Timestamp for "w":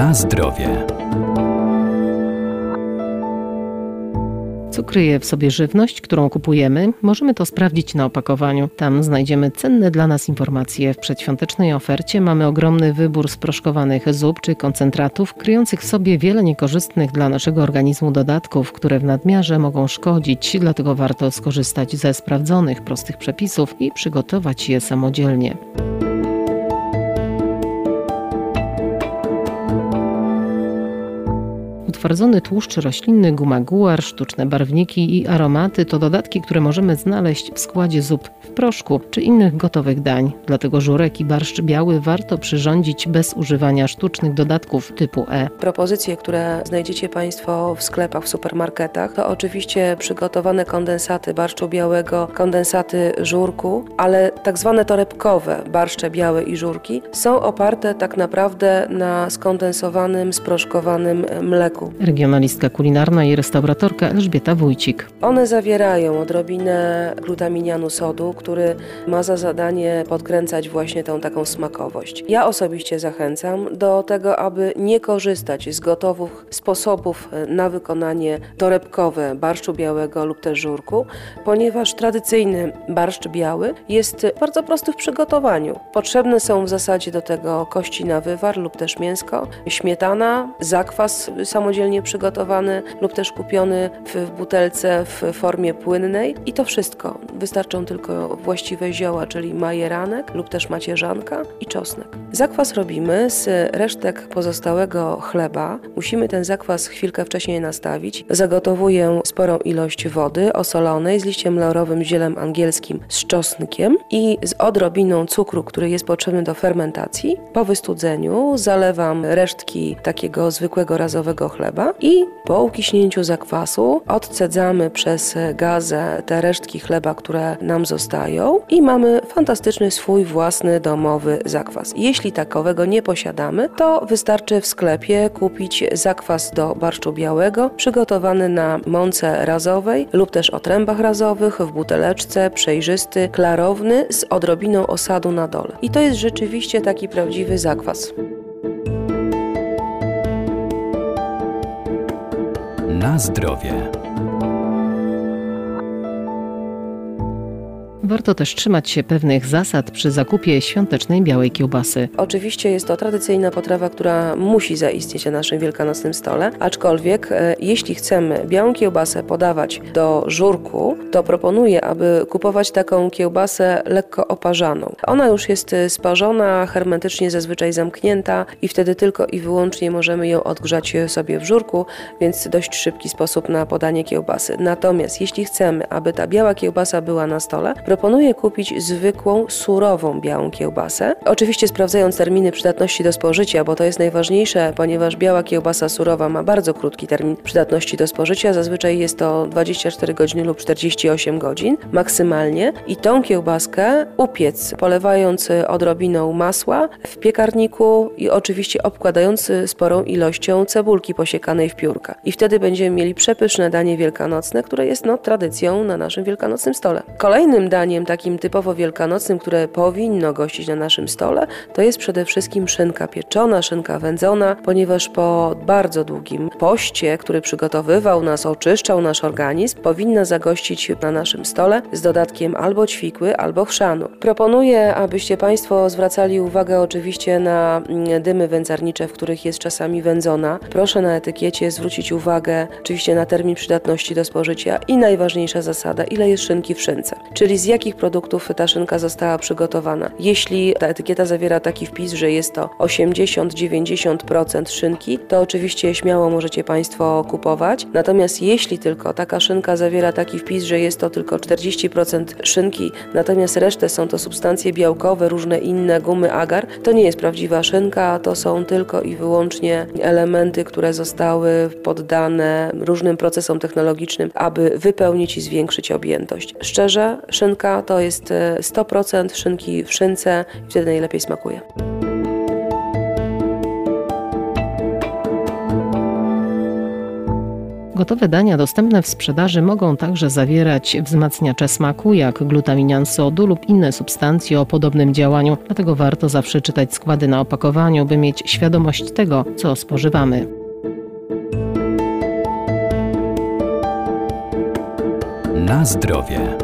5.20-5.24, 10.94-10.98, 15.80-15.86, 18.98-19.04, 37.52-37.58, 38.40-38.48, 47.74-47.82, 48.24-48.28, 84.92-84.96, 86.64-86.68, 94.14-94.30, 95.04-95.22, 134.60-134.66, 141.60-141.72, 181.38-181.44, 207.06-207.16, 211.68-211.74, 239.08-239.12, 246.74-246.82, 279.84-279.92, 289.02-289.06